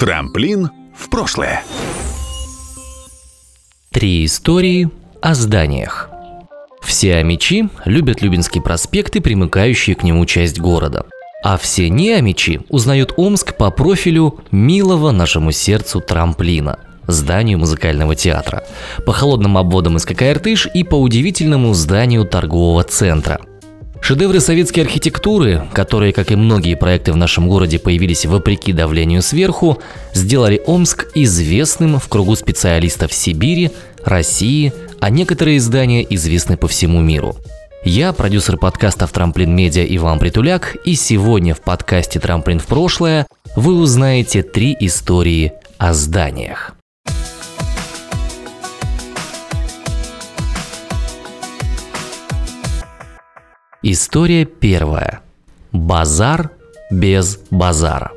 [0.00, 1.62] Трамплин в прошлое.
[3.92, 4.88] Три истории
[5.20, 6.08] о зданиях.
[6.80, 11.04] Все амичи любят Любинский проспект и примыкающие к нему часть города.
[11.44, 18.64] А все не амичи узнают Омск по профилю милого нашему сердцу трамплина– зданию музыкального театра,
[19.04, 23.38] по холодным обводам из ККРТыш и по удивительному зданию торгового центра–
[24.00, 29.78] Шедевры советской архитектуры, которые, как и многие проекты в нашем городе, появились вопреки давлению сверху,
[30.14, 33.70] сделали Омск известным в кругу специалистов Сибири,
[34.04, 37.36] России, а некоторые здания известны по всему миру.
[37.84, 43.26] Я продюсер подкастов «Трамплин Медиа» Иван Притуляк, и сегодня в подкасте «Трамплин в прошлое»
[43.56, 46.74] вы узнаете три истории о зданиях.
[53.82, 55.22] История первая.
[55.72, 56.50] Базар
[56.90, 58.12] без базара.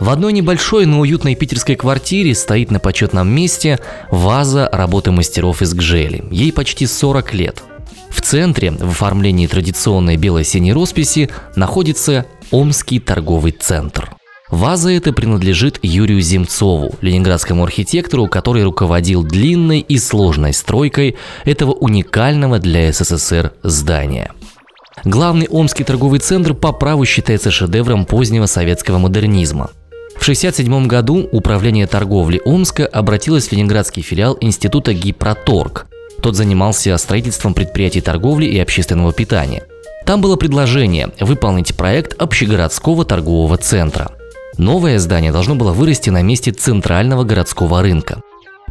[0.00, 3.78] В одной небольшой, но уютной питерской квартире стоит на почетном месте
[4.10, 6.24] ваза работы мастеров из гжели.
[6.32, 7.62] Ей почти 40 лет.
[8.08, 14.10] В центре, в оформлении традиционной бело-синей росписи, находится Омский торговый центр.
[14.48, 22.58] Ваза эта принадлежит Юрию Земцову, ленинградскому архитектору, который руководил длинной и сложной стройкой этого уникального
[22.58, 24.32] для СССР здания–
[25.04, 29.70] Главный Омский торговый центр по праву считается шедевром позднего советского модернизма.
[30.16, 35.86] В 1967 году Управление торговли Омска обратилось в ленинградский филиал Института Гипроторг.
[36.20, 39.62] Тот занимался строительством предприятий торговли и общественного питания.
[40.04, 44.10] Там было предложение выполнить проект общегородского торгового центра.
[44.58, 48.20] Новое здание должно было вырасти на месте центрального городского рынка.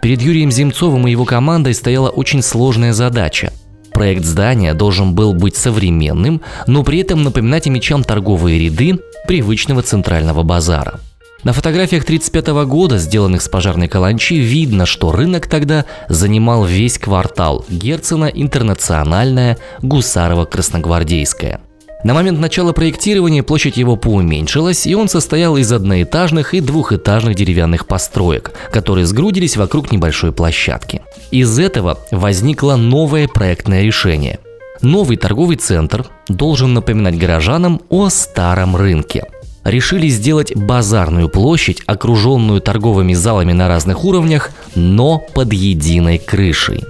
[0.02, 3.52] Перед Юрием Земцовым и его командой стояла очень сложная задача
[4.00, 8.98] Проект здания должен был быть современным, но при этом напоминать мечам торговые ряды
[9.28, 11.02] привычного центрального базара.
[11.44, 17.66] На фотографиях 1935 года, сделанных с пожарной каланчи, видно, что рынок тогда занимал весь квартал
[17.68, 21.60] Герцена, Интернациональная, Гусарова, Красногвардейская–
[22.04, 27.88] на момент начала проектирования площадь его поуменьшилась, и он состоял из одноэтажных и двухэтажных деревянных
[27.88, 31.02] построек, которые сгрудились вокруг небольшой площадки.
[31.32, 34.40] Из этого возникло новое проектное решение.
[34.82, 39.26] Новый торговый центр должен напоминать горожанам о старом рынке.
[39.66, 46.86] Решили сделать базарную площадь, окруженную торговыми залами на разных уровнях, но под единой крышей.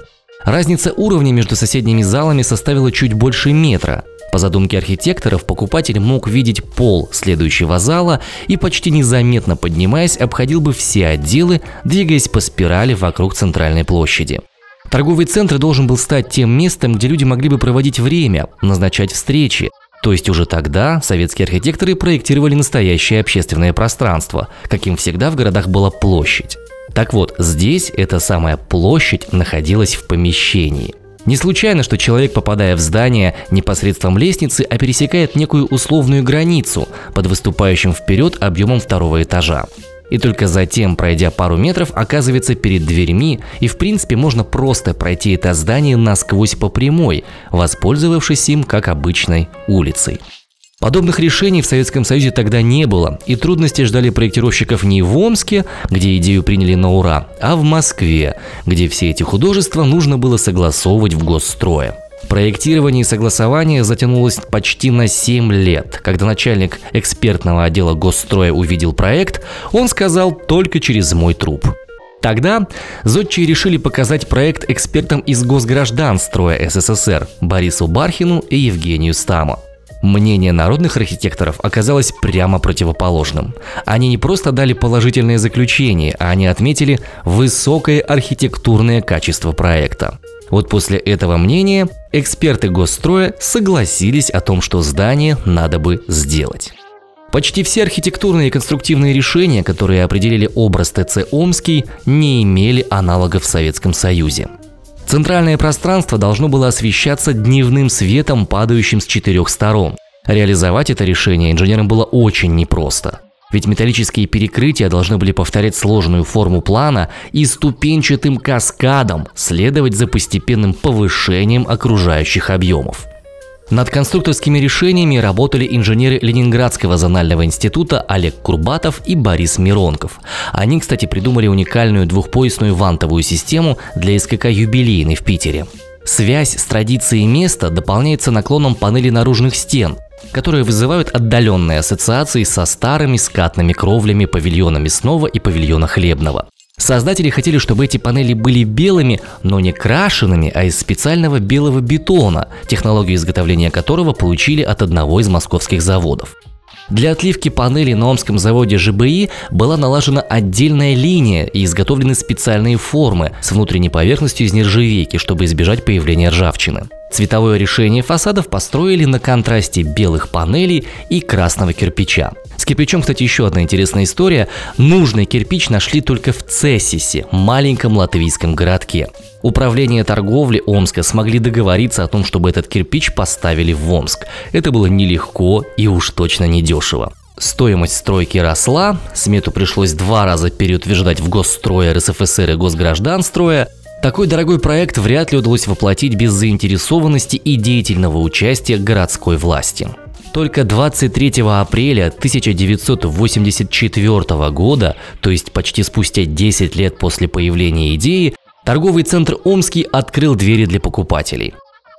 [0.46, 6.64] Разница уровней между соседними залами составила чуть больше метра, по задумке архитекторов, покупатель мог видеть
[6.64, 13.34] пол следующего зала и почти незаметно поднимаясь обходил бы все отделы, двигаясь по спирали вокруг
[13.36, 14.42] центральной площади.
[14.90, 19.70] Торговый центр должен был стать тем местом, где люди могли бы проводить время, назначать встречи.
[20.02, 25.92] То есть уже тогда советские архитекторы проектировали настоящее общественное пространство, каким всегда в городах была
[25.92, 26.58] площадь.
[26.94, 32.80] Так вот, здесь эта самая площадь находилась в помещении– не случайно, что человек, попадая в
[32.80, 39.66] здание непосредством лестницы, а пересекает некую условную границу под выступающим вперед объемом второго этажа.
[40.09, 45.34] И только затем, пройдя пару метров, оказывается перед дверьми, и в принципе можно просто пройти
[45.34, 50.19] это здание насквозь по прямой, воспользовавшись им как обычной улицей.
[50.80, 55.66] Подобных решений в Советском Союзе тогда не было, и трудности ждали проектировщиков не в Омске,
[55.90, 61.16] где идею приняли на ура, а в Москве, где все эти художества нужно было согласовывать
[61.16, 61.98] в госстрое.
[62.30, 66.00] Проектирование и согласование затянулось почти на 7 лет.
[66.02, 69.42] Когда начальник экспертного отдела госстроя увидел проект,
[69.74, 71.66] он сказал только через мой труп.
[72.22, 72.68] Тогда
[73.04, 79.60] зодчие решили показать проект экспертам из Госгражданстроя СССР Борису Бархину и Евгению Стаму.
[80.02, 83.54] Мнение народных архитекторов оказалось прямо противоположным.
[83.86, 90.20] Они не просто дали положительное заключение, а они отметили высокое архитектурное качество проекта.
[90.50, 96.74] Вот после этого мнения эксперты госстроя согласились о том, что здание надо бы сделать.
[97.31, 103.46] Почти все архитектурные и конструктивные решения, которые определили образ ТЦ Омский, не имели аналогов в
[103.46, 104.48] Советском Союзе.
[105.10, 109.98] Центральное пространство должно было освещаться дневным светом, падающим с четырех сторон.
[110.28, 113.22] Реализовать это решение инженерам было очень непросто.
[113.52, 120.76] Ведь металлические перекрытия должны были повторять сложную форму плана и ступенчатым каскадом следовать за постепенным
[120.76, 123.09] повышением окружающих объемов.
[123.69, 130.19] Над конструкторскими решениями работали инженеры Ленинградского зонального института Олег Курбатов и Борис Миронков.
[130.51, 135.68] Они, кстати, придумали уникальную двухпоясную вантовую систему для СКК «Юбилейный» в Питере.
[136.04, 139.98] Связь с традицией места дополняется наклоном панели наружных стен,
[140.31, 146.50] которые вызывают отдаленные ассоциации со старыми скатными кровлями павильона мясного и павильона хлебного.
[146.80, 152.48] Создатели хотели, чтобы эти панели были белыми, но не крашенными, а из специального белого бетона,
[152.68, 156.36] технологию изготовления которого получили от одного из московских заводов.
[156.90, 163.34] Для отливки панелей на Омском заводе ЖБИ была налажена отдельная линия и изготовлены специальные формы
[163.42, 166.88] с внутренней поверхностью из нержавейки, чтобы избежать появления ржавчины.
[167.12, 172.34] Цветовое решение фасадов построили на контрасте белых панелей и красного кирпича.
[172.58, 174.48] С кирпичом, кстати, еще одна интересная история.
[174.78, 179.08] Нужный кирпич нашли только в Цессисе, маленьком латвийском городке.
[179.42, 184.26] Управление торговли Омска смогли договориться о том, чтобы этот кирпич поставили в Омск.
[184.52, 187.14] Это было нелегко и уж точно не дешево.
[187.40, 193.70] Стоимость стройки росла, смету пришлось два раза переутверждать в Госстрое РСФСР и Госгражданстроя,
[194.01, 199.88] такой дорогой проект вряд ли удалось воплотить без заинтересованности и деятельного участия городской власти.
[200.34, 209.04] Только 23 апреля 1984 года, то есть почти спустя 10 лет после появления идеи, торговый
[209.04, 211.54] центр Омский открыл двери для покупателей.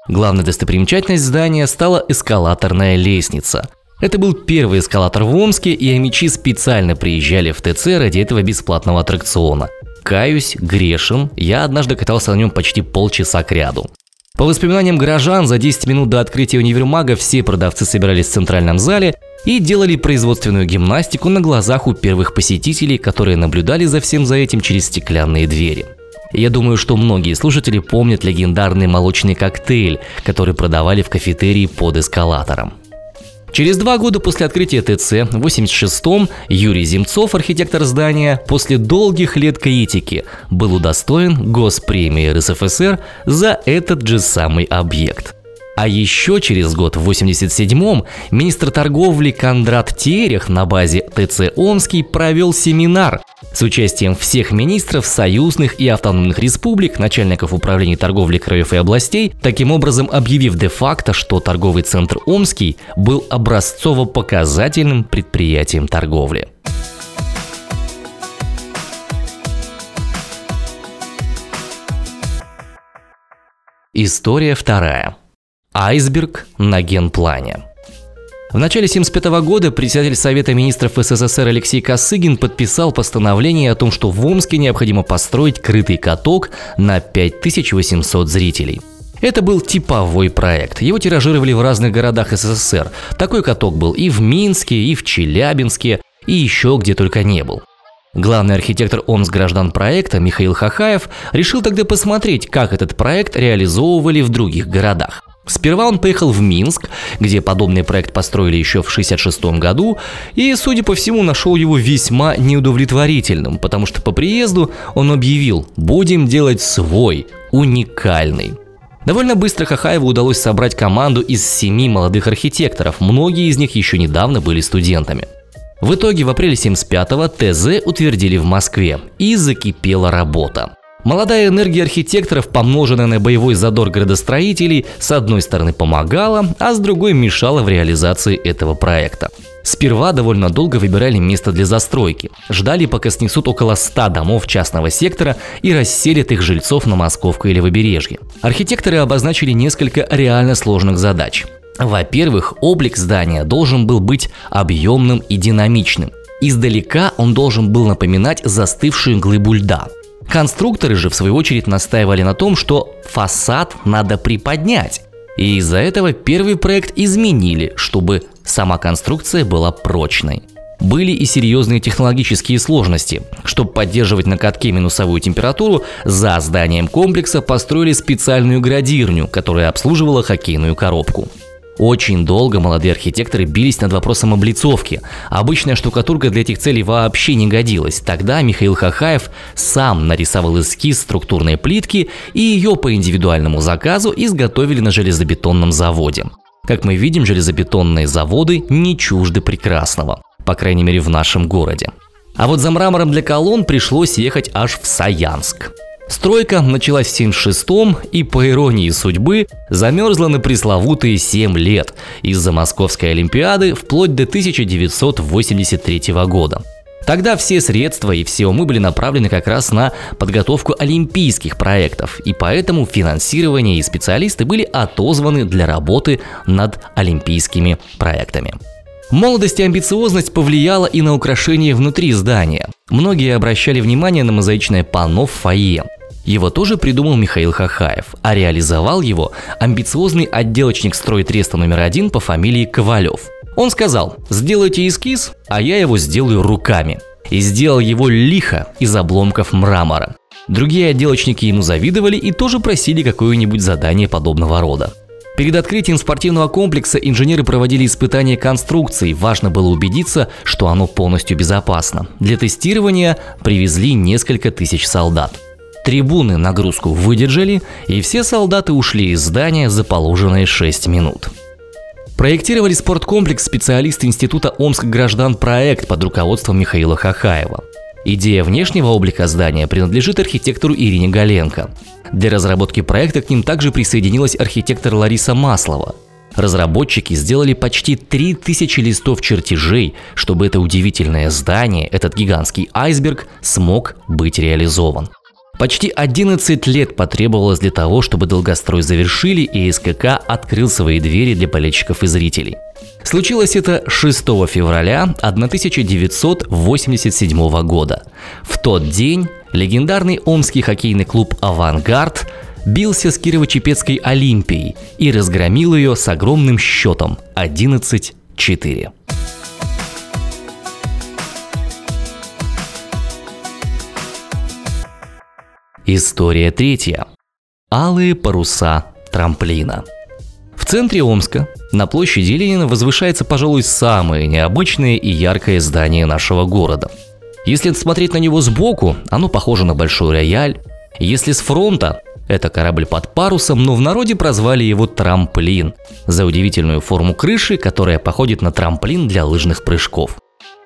[0.09, 3.69] Главной достопримечательностью здания стала эскалаторная лестница.
[4.01, 9.01] Это был первый эскалатор в Омске, и амичи специально приезжали в ТЦ ради этого бесплатного
[9.01, 9.69] аттракциона–
[10.03, 13.91] Каюсь, грешен, я однажды катался на нем почти полчаса к ряду.
[14.37, 19.15] По воспоминаниям горожан, за 10 минут до открытия универмага все продавцы собирались в центральном зале
[19.45, 24.61] и делали производственную гимнастику на глазах у первых посетителей, которые наблюдали за всем за этим
[24.61, 25.85] через стеклянные двери.
[26.33, 32.80] Я думаю, что многие слушатели помнят легендарный молочный коктейль, который продавали в кафетерии под эскалатором.
[33.53, 39.59] Через два года после открытия ТЦ, в 86-м, Юрий Земцов, архитектор здания, после долгих лет
[39.59, 45.35] критики, был удостоен Госпремии РСФСР за этот же самый объект–
[45.81, 52.53] а еще через год, в 87-м, министр торговли Кондрат Терех на базе ТЦ Омский провел
[52.53, 53.23] семинар
[53.55, 59.73] с участием всех министров союзных и автономных республик, начальников управления торговли краев и областей, таким
[59.73, 66.49] образом объявив де-факто, что торговый центр Омский был образцово-показательным предприятием торговли.
[73.95, 75.17] История вторая.
[75.73, 77.59] Айсберг на генплане.
[78.53, 84.11] В начале 1975 года председатель Совета министров СССР Алексей Косыгин подписал постановление о том, что
[84.11, 88.81] в Омске необходимо построить крытый каток на 5800 зрителей.
[89.21, 90.83] Это был типовой проект.
[90.83, 92.91] Его тиражировали в разных городах СССР.
[93.17, 97.63] Такой каток был и в Минске, и в Челябинске, и еще где только не был.
[98.13, 104.31] Главный архитектор Омск граждан проекта Михаил Хахаев решил тогда посмотреть, как этот проект реализовывали в
[104.31, 105.30] других городах.
[105.47, 106.89] Сперва он поехал в Минск,
[107.19, 109.99] где подобный проект построили еще в 1966 году,
[110.35, 116.27] и, судя по всему, нашел его весьма неудовлетворительным, потому что по приезду он объявил «будем
[116.27, 118.53] делать свой, уникальный».
[119.07, 124.43] Довольно быстро Хахаеву удалось собрать команду из семи молодых архитекторов, многие из них еще недавно
[124.43, 125.27] были студентами.
[125.81, 130.77] В итоге в апреле 75-го ТЗ утвердили в Москве, и закипела работа.
[131.05, 137.15] Молодая энергия архитекторов, помноженная на боевой задор градостроителей, с одной стороны помогала, а с другой
[137.15, 139.31] мешала в реализации этого проекта.
[139.63, 142.31] Сперва довольно долго выбирали место для застройки.
[142.49, 147.61] Ждали, пока снесут около 100 домов частного сектора и расселят их жильцов на Московку или
[147.61, 148.19] побережье.
[148.43, 151.47] Архитекторы обозначили несколько реально сложных задач.
[151.79, 156.11] Во-первых, облик здания должен был быть объемным и динамичным.
[156.43, 159.89] Издалека он должен был напоминать застывшую глыбу льда.
[160.31, 165.03] Конструкторы же, в свою очередь, настаивали на том, что фасад надо приподнять.
[165.37, 170.45] И из-за этого первый проект изменили, чтобы сама конструкция была прочной.
[170.79, 173.23] Были и серьезные технологические сложности.
[173.45, 180.77] Чтобы поддерживать на катке минусовую температуру, за зданием комплекса построили специальную градирню, которая обслуживала хоккейную
[180.77, 181.29] коробку.
[181.81, 185.01] Очень долго молодые архитекторы бились над вопросом облицовки.
[185.31, 188.01] Обычная штукатурка для этих целей вообще не годилась.
[188.01, 194.91] Тогда Михаил Хахаев сам нарисовал эскиз структурной плитки и ее по индивидуальному заказу изготовили на
[194.91, 196.27] железобетонном заводе.
[196.67, 201.87] Как мы видим, железобетонные заводы не чужды прекрасного, по крайней мере в нашем городе.
[202.37, 205.73] А вот за мрамором для колонн пришлось ехать аж в Саянск.
[206.11, 213.13] Стройка началась в 76-м и, по иронии судьбы, замерзла на пресловутые 7 лет из-за Московской
[213.13, 216.63] Олимпиады вплоть до 1983 года.
[217.07, 222.33] Тогда все средства и все умы были направлены как раз на подготовку олимпийских проектов, и
[222.33, 228.55] поэтому финансирование и специалисты были отозваны для работы над олимпийскими проектами.
[229.13, 232.69] Молодость и амбициозность повлияла и на украшение внутри здания.
[232.91, 235.85] Многие обращали внимание на мозаичное панно в фойе.
[236.25, 242.65] Его тоже придумал Михаил Хахаев, а реализовал его амбициозный отделочник стройтреста номер один по фамилии
[242.65, 243.29] Ковалев.
[243.57, 247.01] Он сказал, сделайте эскиз, а я его сделаю руками.
[247.31, 250.17] И сделал его лихо из обломков мрамора.
[250.49, 254.93] Другие отделочники ему завидовали и тоже просили какое-нибудь задание подобного рода.
[255.37, 259.13] Перед открытием спортивного комплекса инженеры проводили испытания конструкции.
[259.13, 262.09] Важно было убедиться, что оно полностью безопасно.
[262.19, 265.39] Для тестирования привезли несколько тысяч солдат.
[265.85, 271.31] Трибуны нагрузку выдержали, и все солдаты ушли из здания за положенные 6 минут.
[272.17, 277.65] Проектировали спорткомплекс специалисты Института Омск граждан проект под руководством Михаила Хахаева.
[278.05, 281.71] Идея внешнего облика здания принадлежит архитектору Ирине Галенко.
[282.13, 285.95] Для разработки проекта к ним также присоединилась архитектор Лариса Маслова.
[286.35, 294.39] Разработчики сделали почти 3000 листов чертежей, чтобы это удивительное здание, этот гигантский айсберг, смог быть
[294.39, 295.09] реализован.
[295.61, 301.49] Почти 11 лет потребовалось для того, чтобы долгострой завершили и СКК открыл свои двери для
[301.49, 302.57] болельщиков и зрителей.
[303.03, 308.05] Случилось это 6 февраля 1987 года.
[308.43, 312.27] В тот день легендарный омский хоккейный клуб «Авангард»
[312.65, 318.93] бился с Кирово-Чепецкой Олимпией и разгромил ее с огромным счетом 11-4.
[325.93, 327.09] История третья.
[327.69, 329.83] Алые паруса трамплина.
[330.55, 336.93] В центре Омска, на площади Ленина, возвышается, пожалуй, самое необычное и яркое здание нашего города.
[337.45, 340.61] Если смотреть на него сбоку, оно похоже на большой рояль.
[341.01, 345.75] Если с фронта, это корабль под парусом, но в народе прозвали его трамплин
[346.07, 350.19] за удивительную форму крыши, которая походит на трамплин для лыжных прыжков.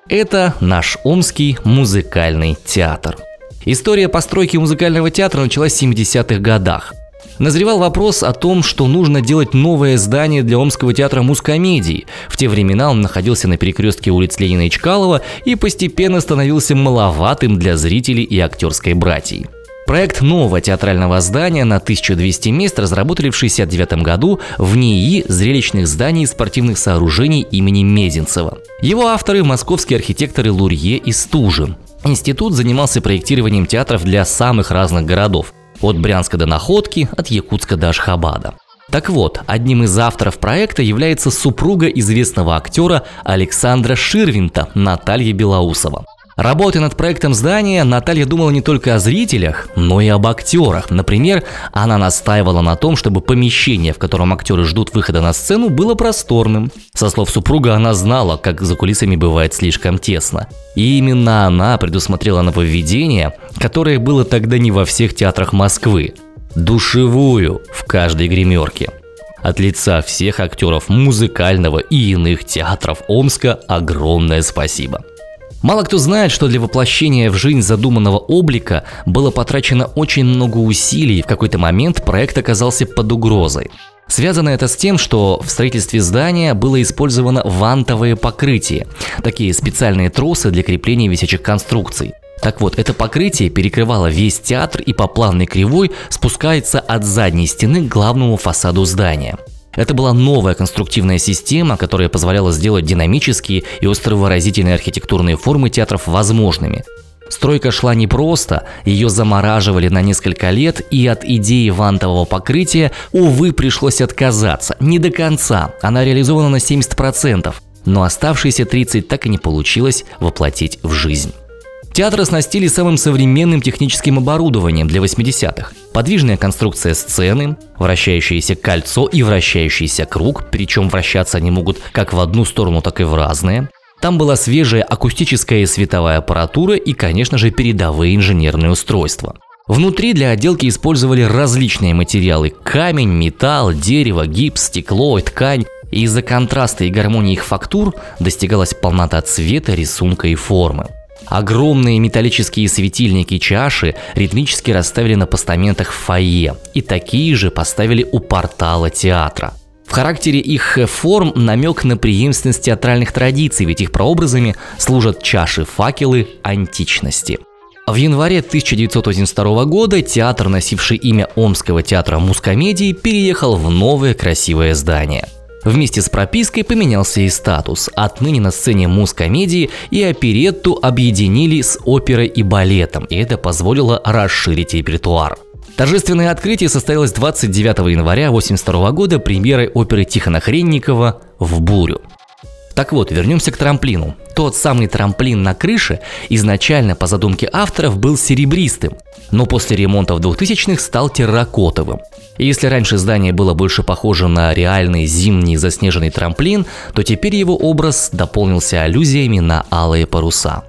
[0.07, 3.17] Это наш Омский музыкальный театр–
[3.65, 6.93] История постройки музыкального театра началась в 70-х годах.
[7.39, 12.05] Назревал вопрос о том, что нужно делать новое здание для Омского театра мускомедии.
[12.29, 17.57] В те времена он находился на перекрестке улиц Ленина и Чкалова и постепенно становился маловатым
[17.57, 19.47] для зрителей и актерской братьи.
[19.87, 26.23] Проект нового театрального здания на 1200 мест разработали в 1969 году в НИИ зрелищных зданий
[26.23, 28.59] и спортивных сооружений имени Мезенцева.
[28.81, 31.75] Его авторы– московские архитекторы Лурье и Стужин.
[32.05, 35.55] Институт занимался проектированием театров для самых разных городов.
[35.81, 38.53] От Брянска до Находки, от Якутска до Ашхабада.
[38.91, 46.05] Так вот, одним из авторов проекта является супруга известного актера Александра Ширвинта Наталья Белоусова.
[46.35, 50.89] Работая над проектом здания, Наталья думала не только о зрителях, но и об актерах.
[50.89, 55.95] Например, она настаивала на том, чтобы помещение, в котором актеры ждут выхода на сцену, было
[55.95, 56.71] просторным.
[56.93, 60.47] Со слов супруга она знала, как за кулисами бывает слишком тесно.
[60.75, 66.15] И именно она предусмотрела нововведение, которое было тогда не во всех театрах Москвы.
[66.53, 68.89] Душевую в каждой гримерке.
[69.41, 75.01] От лица всех актеров музыкального и иных театров Омска огромное спасибо.
[75.61, 81.19] Мало кто знает, что для воплощения в жизнь задуманного облика было потрачено очень много усилий,
[81.19, 83.71] и в какой-то момент проект оказался под угрозой.
[84.07, 88.87] Связано это с тем, что в строительстве здания было использовано вантовое покрытие,
[89.23, 92.13] такие специальные тросы для крепления висячих конструкций.
[92.41, 97.87] Так вот, это покрытие перекрывало весь театр и по плавной кривой спускается от задней стены
[97.87, 99.37] к главному фасаду здания.
[99.75, 106.83] Это была новая конструктивная система, которая позволяла сделать динамические и островыразительные архитектурные формы театров возможными.
[107.29, 114.01] Стройка шла непросто, ее замораживали на несколько лет, и от идеи вантового покрытия, увы, пришлось
[114.01, 114.75] отказаться.
[114.79, 117.53] Не до конца, она реализована на 70%,
[117.85, 121.33] но оставшиеся 30 так и не получилось воплотить в жизнь.
[121.95, 125.71] Театр оснастили самым современным техническим оборудованием для 80-х.
[125.93, 132.43] Подвижная конструкция сцены, вращающееся кольцо и вращающийся круг, причем вращаться они могут как в одну
[132.43, 133.69] сторону, так и в разные.
[134.01, 139.37] Там была свежая акустическая и световая аппаратура и, конечно же, передовые инженерные устройства.
[139.65, 145.63] Внутри для отделки использовали различные материалы– камень, металл, дерево, гипс, стекло, ткань.
[145.91, 150.89] И из-за контраста и гармонии их фактур достигалась полнота цвета, рисунка и формы.
[151.25, 158.19] Огромные металлические светильники чаши ритмически расставили на постаментах в фойе, и такие же поставили у
[158.19, 159.53] портала театра.
[159.85, 166.27] В характере их форм намек на преемственность театральных традиций, ведь их прообразами служат чаши факелы
[166.43, 167.39] античности.
[167.87, 175.27] В январе 1982 года театр, носивший имя Омского театра мускомедии, переехал в новое красивое здание–
[175.65, 177.89] Вместе с пропиской поменялся и статус.
[177.95, 184.75] Отныне на сцене мускомедии и оперетту объединили с оперой и балетом, и это позволило расширить
[184.75, 185.37] репертуар.
[185.75, 192.01] Торжественное открытие состоялось 29 января 1982 года премьерой оперы Тихона Хренникова «В бурю».
[192.75, 194.15] Так вот, вернемся к трамплину.
[194.35, 198.97] Тот самый трамплин на крыше изначально по задумке авторов был серебристым,
[199.31, 202.01] но после ремонта в 2000-х стал терракотовым.
[202.37, 207.55] И если раньше здание было больше похоже на реальный зимний заснеженный трамплин, то теперь его
[207.55, 210.65] образ дополнился аллюзиями на алые паруса.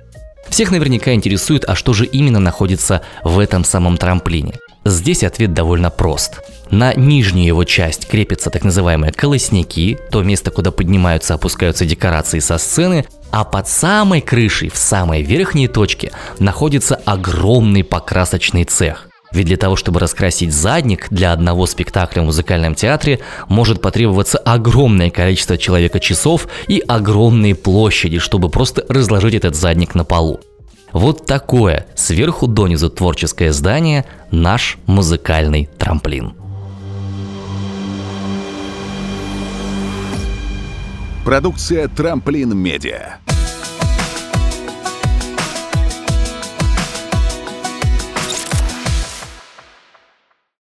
[0.48, 4.54] Всех наверняка интересует, а что же именно находится в этом самом трамплине.
[4.88, 6.42] Здесь ответ довольно прост.
[6.70, 12.38] На нижнюю его часть крепятся так называемые колосники, то место, куда поднимаются и опускаются декорации
[12.38, 19.08] со сцены, а под самой крышей, в самой верхней точке, находится огромный покрасочный цех.
[19.32, 25.10] Ведь для того, чтобы раскрасить задник для одного спектакля в музыкальном театре, может потребоваться огромное
[25.10, 30.38] количество человека часов и огромные площади, чтобы просто разложить этот задник на полу.
[30.96, 36.32] Вот такое сверху донизу творческое здание– наш музыкальный трамплин.
[41.22, 43.18] Продукция «Трамплин Медиа».